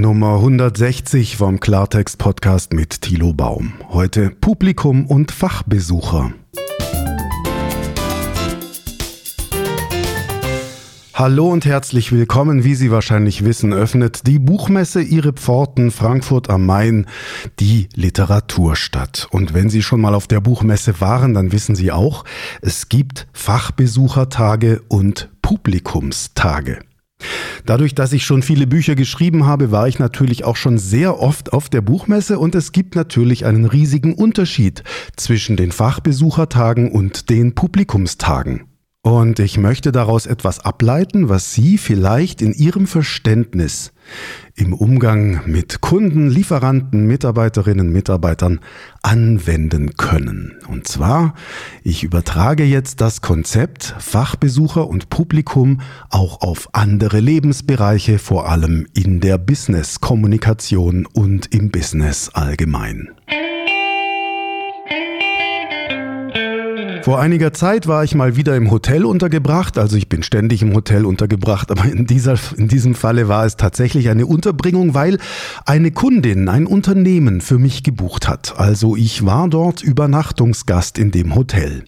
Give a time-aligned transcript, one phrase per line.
[0.00, 3.72] Nummer 160 vom Klartext Podcast mit Thilo Baum.
[3.88, 6.32] Heute Publikum und Fachbesucher.
[11.14, 12.62] Hallo und herzlich willkommen.
[12.62, 17.06] Wie Sie wahrscheinlich wissen, öffnet die Buchmesse ihre Pforten Frankfurt am Main,
[17.58, 19.28] die Literaturstadt.
[19.30, 22.24] Und wenn Sie schon mal auf der Buchmesse waren, dann wissen Sie auch,
[22.60, 26.80] es gibt Fachbesuchertage und Publikumstage.
[27.66, 31.52] Dadurch, dass ich schon viele Bücher geschrieben habe, war ich natürlich auch schon sehr oft
[31.52, 34.84] auf der Buchmesse und es gibt natürlich einen riesigen Unterschied
[35.16, 38.65] zwischen den Fachbesuchertagen und den Publikumstagen.
[39.06, 43.92] Und ich möchte daraus etwas ableiten, was Sie vielleicht in Ihrem Verständnis
[44.56, 48.58] im Umgang mit Kunden, Lieferanten, Mitarbeiterinnen, Mitarbeitern
[49.02, 50.58] anwenden können.
[50.66, 51.34] Und zwar,
[51.84, 59.20] ich übertrage jetzt das Konzept Fachbesucher und Publikum auch auf andere Lebensbereiche, vor allem in
[59.20, 63.10] der Business-Kommunikation und im Business allgemein.
[67.06, 70.74] Vor einiger Zeit war ich mal wieder im Hotel untergebracht, also ich bin ständig im
[70.74, 75.18] Hotel untergebracht, aber in, dieser, in diesem Falle war es tatsächlich eine Unterbringung, weil
[75.66, 78.58] eine Kundin ein Unternehmen für mich gebucht hat.
[78.58, 81.84] Also ich war dort Übernachtungsgast in dem Hotel.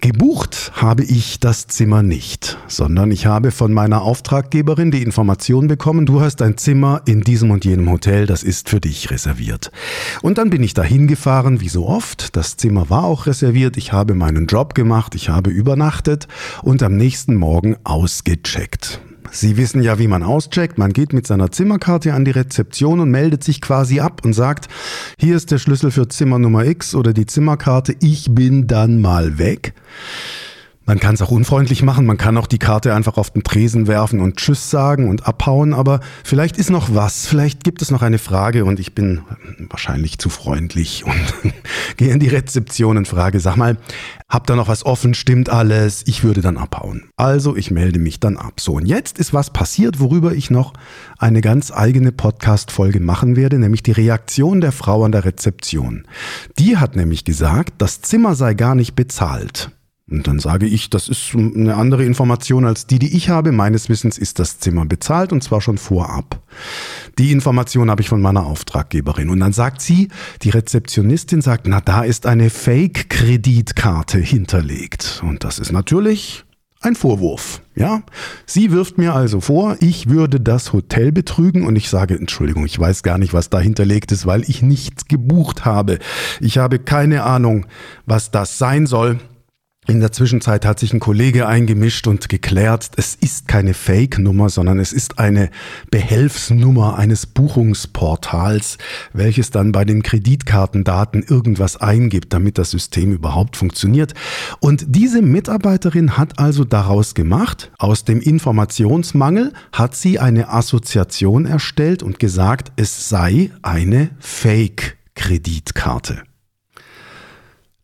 [0.00, 6.06] Gebucht habe ich das Zimmer nicht, sondern ich habe von meiner Auftraggeberin die Information bekommen,
[6.06, 9.70] du hast ein Zimmer in diesem und jenem Hotel, das ist für dich reserviert.
[10.22, 12.36] Und dann bin ich dahin gefahren, wie so oft.
[12.36, 16.28] Das Zimmer war auch reserviert, ich habe meinen Job gemacht, ich habe übernachtet
[16.62, 19.00] und am nächsten Morgen ausgecheckt.
[19.30, 20.76] Sie wissen ja, wie man auscheckt.
[20.76, 24.68] Man geht mit seiner Zimmerkarte an die Rezeption und meldet sich quasi ab und sagt,
[25.18, 29.38] hier ist der Schlüssel für Zimmer Nummer X oder die Zimmerkarte, ich bin dann mal
[29.38, 29.72] weg.
[30.84, 33.86] Man kann es auch unfreundlich machen, man kann auch die Karte einfach auf den Tresen
[33.86, 38.02] werfen und Tschüss sagen und abhauen, aber vielleicht ist noch was, vielleicht gibt es noch
[38.02, 39.20] eine Frage und ich bin
[39.70, 41.52] wahrscheinlich zu freundlich und
[41.96, 43.76] gehe in die Rezeption und frage, sag mal,
[44.28, 46.02] habt ihr noch was offen, stimmt alles?
[46.06, 47.04] Ich würde dann abhauen.
[47.16, 48.60] Also ich melde mich dann ab.
[48.60, 50.72] So, und jetzt ist was passiert, worüber ich noch
[51.18, 56.08] eine ganz eigene Podcast-Folge machen werde, nämlich die Reaktion der Frau an der Rezeption.
[56.58, 59.70] Die hat nämlich gesagt, das Zimmer sei gar nicht bezahlt.
[60.12, 63.50] Und dann sage ich, das ist eine andere Information als die, die ich habe.
[63.50, 66.42] Meines Wissens ist das Zimmer bezahlt und zwar schon vorab.
[67.18, 69.30] Die Information habe ich von meiner Auftraggeberin.
[69.30, 70.08] Und dann sagt sie,
[70.42, 75.22] die Rezeptionistin sagt, na, da ist eine Fake-Kreditkarte hinterlegt.
[75.26, 76.44] Und das ist natürlich
[76.82, 77.62] ein Vorwurf.
[77.74, 78.02] Ja,
[78.44, 82.78] sie wirft mir also vor, ich würde das Hotel betrügen und ich sage, Entschuldigung, ich
[82.78, 85.98] weiß gar nicht, was da hinterlegt ist, weil ich nichts gebucht habe.
[86.40, 87.66] Ich habe keine Ahnung,
[88.04, 89.18] was das sein soll.
[89.88, 94.78] In der Zwischenzeit hat sich ein Kollege eingemischt und geklärt, es ist keine Fake-Nummer, sondern
[94.78, 95.50] es ist eine
[95.90, 98.78] Behelfsnummer eines Buchungsportals,
[99.12, 104.14] welches dann bei den Kreditkartendaten irgendwas eingibt, damit das System überhaupt funktioniert.
[104.60, 112.04] Und diese Mitarbeiterin hat also daraus gemacht, aus dem Informationsmangel hat sie eine Assoziation erstellt
[112.04, 116.22] und gesagt, es sei eine Fake-Kreditkarte.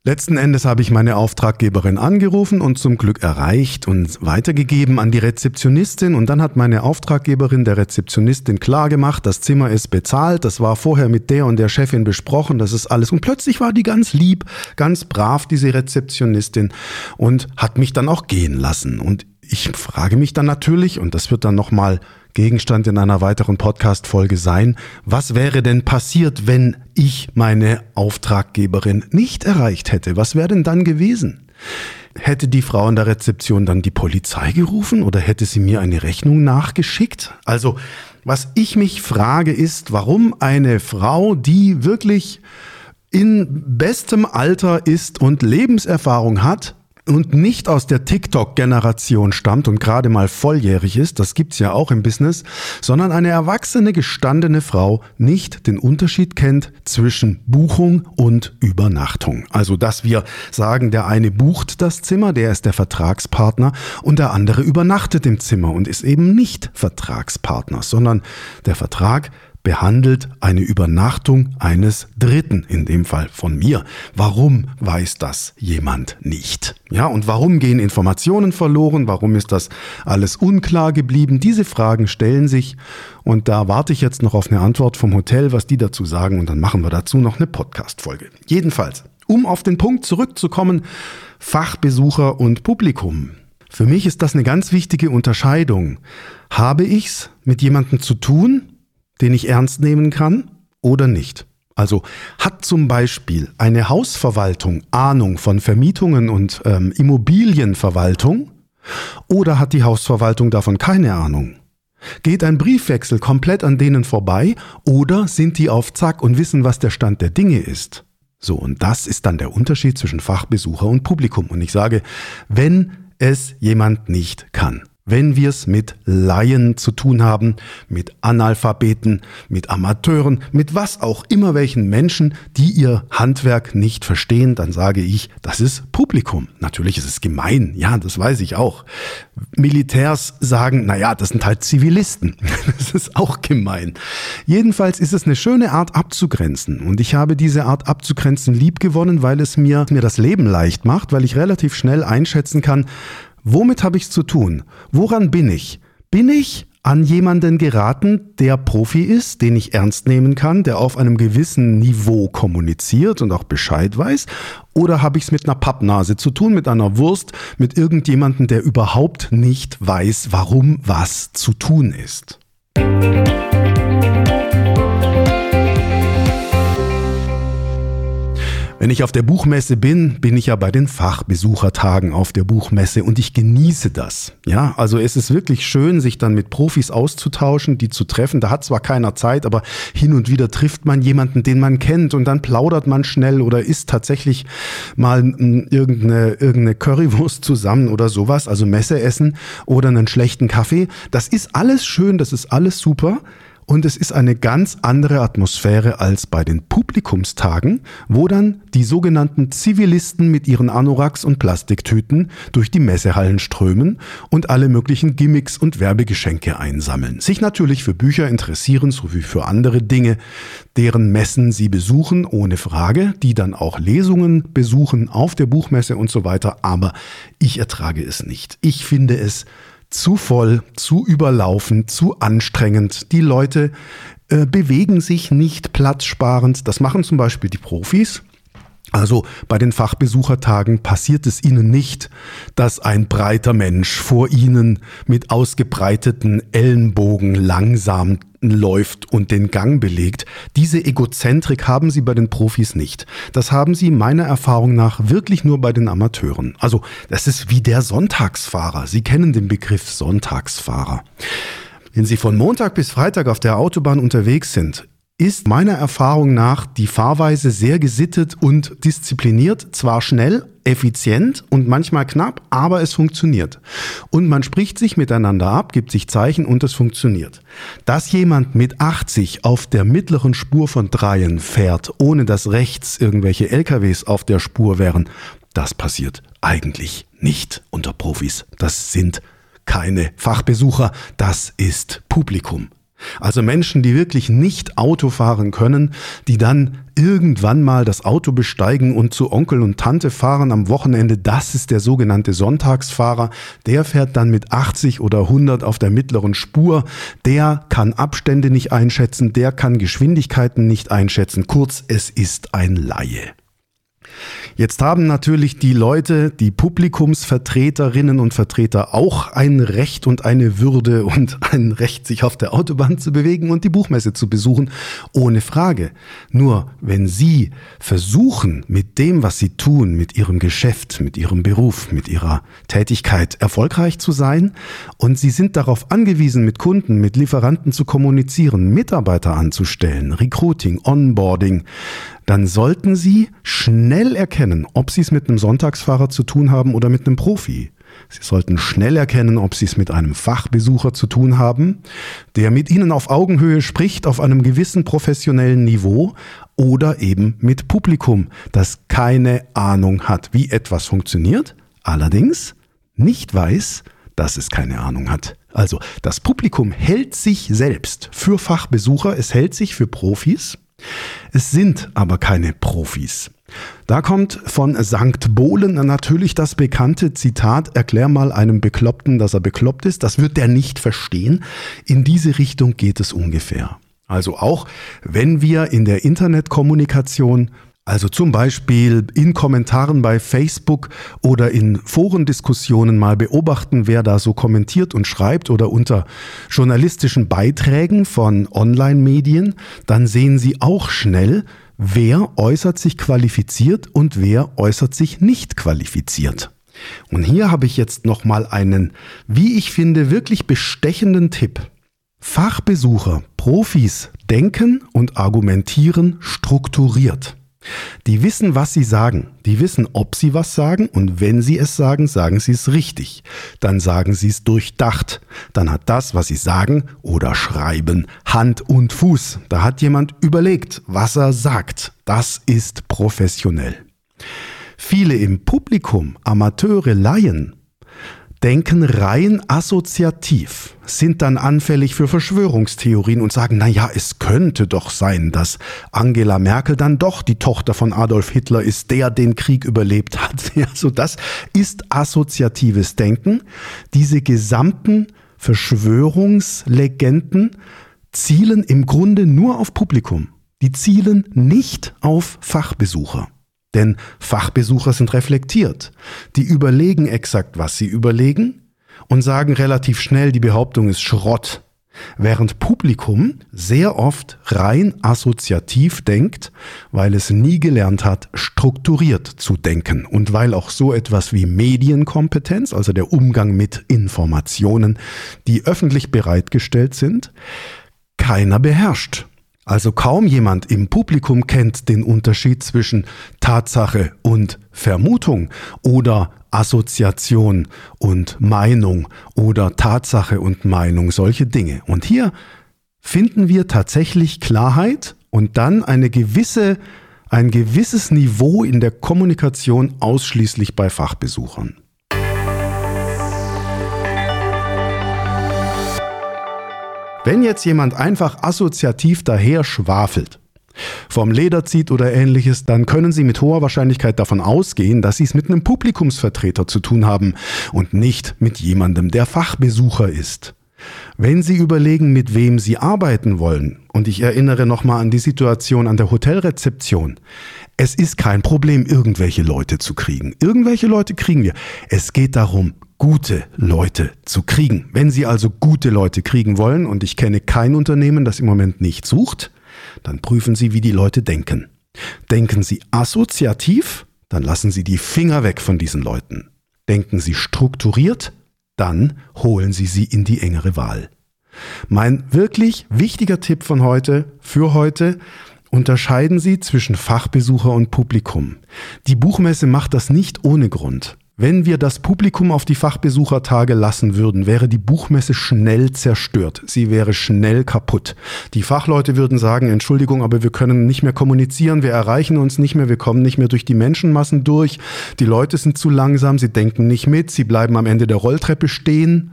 [0.05, 5.19] Letzten Endes habe ich meine Auftraggeberin angerufen und zum Glück erreicht und weitergegeben an die
[5.19, 6.15] Rezeptionistin.
[6.15, 11.09] Und dann hat meine Auftraggeberin der Rezeptionistin klargemacht, das Zimmer ist bezahlt, das war vorher
[11.09, 13.11] mit der und der Chefin besprochen, das ist alles.
[13.11, 14.45] Und plötzlich war die ganz lieb,
[14.77, 16.73] ganz brav diese Rezeptionistin
[17.17, 19.01] und hat mich dann auch gehen lassen.
[19.01, 22.01] Und ich frage mich dann natürlich, und das wird dann nochmal
[22.35, 29.45] Gegenstand in einer weiteren Podcast-Folge sein, was wäre denn passiert, wenn ich meine Auftraggeberin nicht
[29.45, 30.17] erreicht hätte?
[30.17, 31.49] Was wäre denn dann gewesen?
[32.19, 36.03] Hätte die Frau in der Rezeption dann die Polizei gerufen oder hätte sie mir eine
[36.03, 37.35] Rechnung nachgeschickt?
[37.45, 37.77] Also,
[38.25, 42.41] was ich mich frage ist, warum eine Frau, die wirklich
[43.11, 46.75] in bestem Alter ist und Lebenserfahrung hat,
[47.09, 51.91] und nicht aus der TikTok-Generation stammt und gerade mal volljährig ist, das gibt's ja auch
[51.91, 52.45] im Business,
[52.81, 59.45] sondern eine erwachsene, gestandene Frau nicht den Unterschied kennt zwischen Buchung und Übernachtung.
[59.51, 63.73] Also, dass wir sagen, der eine bucht das Zimmer, der ist der Vertragspartner
[64.03, 68.23] und der andere übernachtet im Zimmer und ist eben nicht Vertragspartner, sondern
[68.67, 69.31] der Vertrag
[69.63, 73.85] behandelt eine Übernachtung eines Dritten, in dem Fall von mir.
[74.15, 76.75] Warum weiß das jemand nicht?
[76.91, 79.09] Ja, und warum gehen Informationen verloren?
[79.09, 79.69] Warum ist das
[80.05, 81.41] alles unklar geblieben?
[81.41, 82.77] Diese Fragen stellen sich
[83.25, 86.39] und da warte ich jetzt noch auf eine Antwort vom Hotel, was die dazu sagen
[86.39, 88.31] und dann machen wir dazu noch eine Podcast-Folge.
[88.47, 90.83] Jedenfalls, um auf den Punkt zurückzukommen,
[91.39, 93.33] Fachbesucher und Publikum.
[93.71, 95.99] Für mich ist das eine ganz wichtige Unterscheidung.
[96.51, 98.78] Habe ich's mit jemandem zu tun,
[99.21, 100.51] den ich ernst nehmen kann
[100.81, 101.47] oder nicht?
[101.75, 102.03] Also
[102.41, 108.51] hat zum Beispiel eine Hausverwaltung Ahnung von Vermietungen und ähm, Immobilienverwaltung
[109.29, 111.57] oder hat die Hausverwaltung davon keine Ahnung?
[112.23, 114.55] Geht ein Briefwechsel komplett an denen vorbei
[114.85, 118.05] oder sind die auf Zack und wissen, was der Stand der Dinge ist?
[118.41, 121.47] So, und das ist dann der Unterschied zwischen Fachbesucher und Publikum.
[121.47, 122.03] Und ich sage,
[122.49, 127.57] wenn es jemand nicht kann, wenn wir es mit Laien zu tun haben,
[127.89, 134.55] mit Analphabeten, mit Amateuren, mit was auch immer welchen Menschen, die ihr Handwerk nicht verstehen,
[134.55, 136.49] dann sage ich, das ist Publikum.
[136.61, 138.85] Natürlich ist es gemein, ja, das weiß ich auch.
[139.57, 142.37] Militärs sagen, naja, das sind halt Zivilisten.
[142.79, 143.95] Das ist auch gemein.
[144.47, 146.81] Jedenfalls ist es eine schöne Art abzugrenzen.
[146.81, 150.85] Und ich habe diese Art abzugrenzen lieb gewonnen, weil es mir, mir das Leben leicht
[150.85, 152.87] macht, weil ich relativ schnell einschätzen kann,
[153.51, 154.63] Womit habe ich es zu tun?
[154.93, 155.81] Woran bin ich?
[156.11, 160.99] Bin ich an jemanden geraten, der Profi ist, den ich ernst nehmen kann, der auf
[160.99, 164.27] einem gewissen Niveau kommuniziert und auch Bescheid weiß?
[164.75, 168.63] Oder habe ich es mit einer Pappnase zu tun, mit einer Wurst, mit irgendjemandem, der
[168.63, 172.39] überhaupt nicht weiß, warum was zu tun ist?
[178.81, 183.03] Wenn ich auf der Buchmesse bin, bin ich ja bei den Fachbesuchertagen auf der Buchmesse
[183.03, 184.35] und ich genieße das.
[184.47, 188.41] Ja, also es ist wirklich schön, sich dann mit Profis auszutauschen, die zu treffen.
[188.41, 189.63] Da hat zwar keiner Zeit, aber
[189.95, 193.65] hin und wieder trifft man jemanden, den man kennt und dann plaudert man schnell oder
[193.65, 194.47] isst tatsächlich
[194.95, 199.37] mal irgendeine, irgendeine Currywurst zusammen oder sowas, also Messeessen
[199.67, 200.87] oder einen schlechten Kaffee.
[201.11, 203.19] Das ist alles schön, das ist alles super.
[203.69, 209.53] Und es ist eine ganz andere Atmosphäre als bei den Publikumstagen, wo dann die sogenannten
[209.53, 213.99] Zivilisten mit ihren Anoraks und Plastiktüten durch die Messehallen strömen
[214.31, 217.21] und alle möglichen Gimmicks und Werbegeschenke einsammeln.
[217.21, 220.17] Sich natürlich für Bücher interessieren sowie für andere Dinge,
[220.79, 226.11] deren Messen sie besuchen, ohne Frage, die dann auch Lesungen besuchen auf der Buchmesse und
[226.11, 226.57] so weiter.
[226.63, 226.95] Aber
[227.39, 228.57] ich ertrage es nicht.
[228.63, 229.45] Ich finde es
[229.91, 233.13] zu voll, zu überlaufen, zu anstrengend.
[233.13, 233.73] Die Leute
[234.29, 236.69] äh, bewegen sich nicht platzsparend.
[236.69, 238.23] Das machen zum Beispiel die Profis.
[238.91, 242.09] Also bei den Fachbesuchertagen passiert es ihnen nicht,
[242.55, 250.27] dass ein breiter Mensch vor ihnen mit ausgebreiteten Ellenbogen langsam läuft und den Gang belegt.
[250.57, 253.07] Diese Egozentrik haben sie bei den Profis nicht.
[253.33, 256.55] Das haben sie meiner Erfahrung nach wirklich nur bei den Amateuren.
[256.59, 258.87] Also das ist wie der Sonntagsfahrer.
[258.87, 261.05] Sie kennen den Begriff Sonntagsfahrer.
[261.93, 264.87] Wenn Sie von Montag bis Freitag auf der Autobahn unterwegs sind,
[265.19, 272.07] ist meiner Erfahrung nach die Fahrweise sehr gesittet und diszipliniert, zwar schnell, effizient und manchmal
[272.07, 273.59] knapp, aber es funktioniert.
[274.11, 277.41] Und man spricht sich miteinander ab, gibt sich Zeichen und es funktioniert.
[277.87, 283.51] Dass jemand mit 80 auf der mittleren Spur von Dreien fährt, ohne dass rechts irgendwelche
[283.51, 285.09] LKWs auf der Spur wären,
[285.55, 288.45] das passiert eigentlich nicht unter Profis.
[288.59, 289.23] Das sind
[289.65, 292.69] keine Fachbesucher, das ist Publikum.
[293.21, 295.95] Also Menschen, die wirklich nicht Auto fahren können,
[296.27, 301.17] die dann irgendwann mal das Auto besteigen und zu Onkel und Tante fahren am Wochenende,
[301.17, 303.31] das ist der sogenannte Sonntagsfahrer.
[303.67, 306.85] Der fährt dann mit 80 oder 100 auf der mittleren Spur.
[307.25, 311.47] Der kann Abstände nicht einschätzen, der kann Geschwindigkeiten nicht einschätzen.
[311.47, 313.33] Kurz, es ist ein Laie.
[314.57, 321.05] Jetzt haben natürlich die Leute, die Publikumsvertreterinnen und Vertreter auch ein Recht und eine Würde
[321.05, 324.71] und ein Recht, sich auf der Autobahn zu bewegen und die Buchmesse zu besuchen,
[325.13, 325.93] ohne Frage.
[326.31, 331.93] Nur wenn sie versuchen, mit dem, was sie tun, mit ihrem Geschäft, mit ihrem Beruf,
[331.93, 334.53] mit ihrer Tätigkeit erfolgreich zu sein
[334.97, 341.65] und sie sind darauf angewiesen, mit Kunden, mit Lieferanten zu kommunizieren, Mitarbeiter anzustellen, Recruiting, Onboarding,
[342.29, 346.91] dann sollten Sie schnell erkennen, ob Sie es mit einem Sonntagsfahrer zu tun haben oder
[346.91, 347.73] mit einem Profi.
[348.11, 351.79] Sie sollten schnell erkennen, ob Sie es mit einem Fachbesucher zu tun haben,
[352.37, 356.15] der mit Ihnen auf Augenhöhe spricht, auf einem gewissen professionellen Niveau,
[356.55, 362.57] oder eben mit Publikum, das keine Ahnung hat, wie etwas funktioniert, allerdings
[362.95, 363.85] nicht weiß,
[364.17, 365.39] dass es keine Ahnung hat.
[365.55, 370.59] Also das Publikum hält sich selbst für Fachbesucher, es hält sich für Profis,
[371.33, 373.31] es sind aber keine Profis.
[373.87, 375.35] Da kommt von St.
[375.35, 380.03] Bohlen natürlich das bekannte Zitat, erklär mal einem Bekloppten, dass er bekloppt ist.
[380.03, 381.45] Das wird der nicht verstehen.
[381.87, 383.79] In diese Richtung geht es ungefähr.
[384.07, 384.67] Also auch
[385.03, 387.51] wenn wir in der Internetkommunikation
[387.89, 390.91] Also zum Beispiel in Kommentaren bei Facebook
[391.23, 396.05] oder in Forendiskussionen mal beobachten, wer da so kommentiert und schreibt oder unter
[396.51, 399.55] journalistischen Beiträgen von Online-Medien,
[399.87, 401.47] dann sehen Sie auch schnell,
[401.79, 406.51] wer äußert sich qualifiziert und wer äußert sich nicht qualifiziert.
[407.11, 408.93] Und hier habe ich jetzt nochmal einen,
[409.27, 411.59] wie ich finde, wirklich bestechenden Tipp.
[412.21, 417.39] Fachbesucher, Profis denken und argumentieren strukturiert.
[418.07, 419.29] Die wissen, was sie sagen.
[419.45, 423.23] Die wissen, ob sie was sagen und wenn sie es sagen, sagen sie es richtig.
[423.61, 425.21] Dann sagen sie es durchdacht.
[425.53, 429.41] Dann hat das, was sie sagen oder schreiben, Hand und Fuß.
[429.49, 431.93] Da hat jemand überlegt, was er sagt.
[432.05, 433.85] Das ist professionell.
[434.77, 437.58] Viele im Publikum, Amateure, Laien,
[438.43, 444.91] denken rein assoziativ, sind dann anfällig für Verschwörungstheorien und sagen, na ja, es könnte doch
[444.91, 445.59] sein, dass
[445.93, 450.53] Angela Merkel dann doch die Tochter von Adolf Hitler ist, der den Krieg überlebt hat.
[450.69, 451.17] Also das
[451.55, 453.41] ist assoziatives Denken.
[453.95, 457.53] Diese gesamten Verschwörungslegenden
[458.13, 460.29] zielen im Grunde nur auf Publikum.
[460.63, 463.29] Die zielen nicht auf Fachbesucher.
[463.75, 465.93] Denn Fachbesucher sind reflektiert.
[466.37, 468.63] Die überlegen exakt, was sie überlegen
[469.09, 471.63] und sagen relativ schnell, die Behauptung ist Schrott.
[472.17, 476.53] Während Publikum sehr oft rein assoziativ denkt,
[476.93, 482.73] weil es nie gelernt hat, strukturiert zu denken und weil auch so etwas wie Medienkompetenz,
[482.73, 484.99] also der Umgang mit Informationen,
[485.47, 487.33] die öffentlich bereitgestellt sind,
[488.17, 489.27] keiner beherrscht.
[489.69, 493.05] Also kaum jemand im Publikum kennt den Unterschied zwischen
[493.39, 495.51] Tatsache und Vermutung
[495.83, 501.83] oder Assoziation und Meinung oder Tatsache und Meinung, solche Dinge.
[501.87, 502.33] Und hier
[502.99, 506.79] finden wir tatsächlich Klarheit und dann eine gewisse,
[507.29, 511.77] ein gewisses Niveau in der Kommunikation ausschließlich bei Fachbesuchern.
[517.29, 520.41] Wenn jetzt jemand einfach assoziativ daher schwafelt,
[521.11, 525.25] vom Leder zieht oder ähnliches, dann können Sie mit hoher Wahrscheinlichkeit davon ausgehen, dass Sie
[525.25, 527.35] es mit einem Publikumsvertreter zu tun haben
[527.71, 530.55] und nicht mit jemandem, der Fachbesucher ist.
[531.19, 535.87] Wenn Sie überlegen, mit wem Sie arbeiten wollen, und ich erinnere nochmal an die Situation
[535.87, 537.21] an der Hotelrezeption,
[537.79, 540.35] es ist kein Problem, irgendwelche Leute zu kriegen.
[540.43, 541.55] Irgendwelche Leute kriegen wir.
[541.89, 544.91] Es geht darum, gute Leute zu kriegen.
[544.93, 548.81] Wenn Sie also gute Leute kriegen wollen, und ich kenne kein Unternehmen, das im Moment
[548.81, 549.53] nicht sucht,
[550.03, 551.69] dann prüfen Sie, wie die Leute denken.
[552.33, 556.51] Denken Sie assoziativ, dann lassen Sie die Finger weg von diesen Leuten.
[556.89, 558.33] Denken Sie strukturiert,
[558.77, 561.11] dann holen Sie sie in die engere Wahl.
[561.89, 565.19] Mein wirklich wichtiger Tipp von heute, für heute,
[565.71, 568.57] unterscheiden Sie zwischen Fachbesucher und Publikum.
[569.07, 571.17] Die Buchmesse macht das nicht ohne Grund.
[571.41, 576.63] Wenn wir das Publikum auf die Fachbesuchertage lassen würden, wäre die Buchmesse schnell zerstört.
[576.67, 578.17] Sie wäre schnell kaputt.
[578.55, 582.75] Die Fachleute würden sagen, Entschuldigung, aber wir können nicht mehr kommunizieren, wir erreichen uns nicht
[582.75, 584.81] mehr, wir kommen nicht mehr durch die Menschenmassen durch,
[585.21, 588.67] die Leute sind zu langsam, sie denken nicht mit, sie bleiben am Ende der Rolltreppe
[588.67, 589.31] stehen.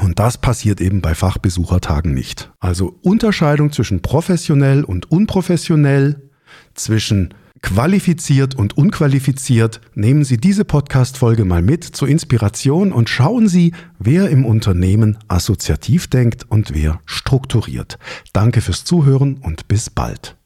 [0.00, 2.50] Und das passiert eben bei Fachbesuchertagen nicht.
[2.58, 6.30] Also Unterscheidung zwischen professionell und unprofessionell,
[6.74, 13.74] zwischen qualifiziert und unqualifiziert, nehmen Sie diese Podcast-Folge mal mit zur Inspiration und schauen Sie,
[13.98, 17.98] wer im Unternehmen assoziativ denkt und wer strukturiert.
[18.32, 20.36] Danke fürs Zuhören und bis bald.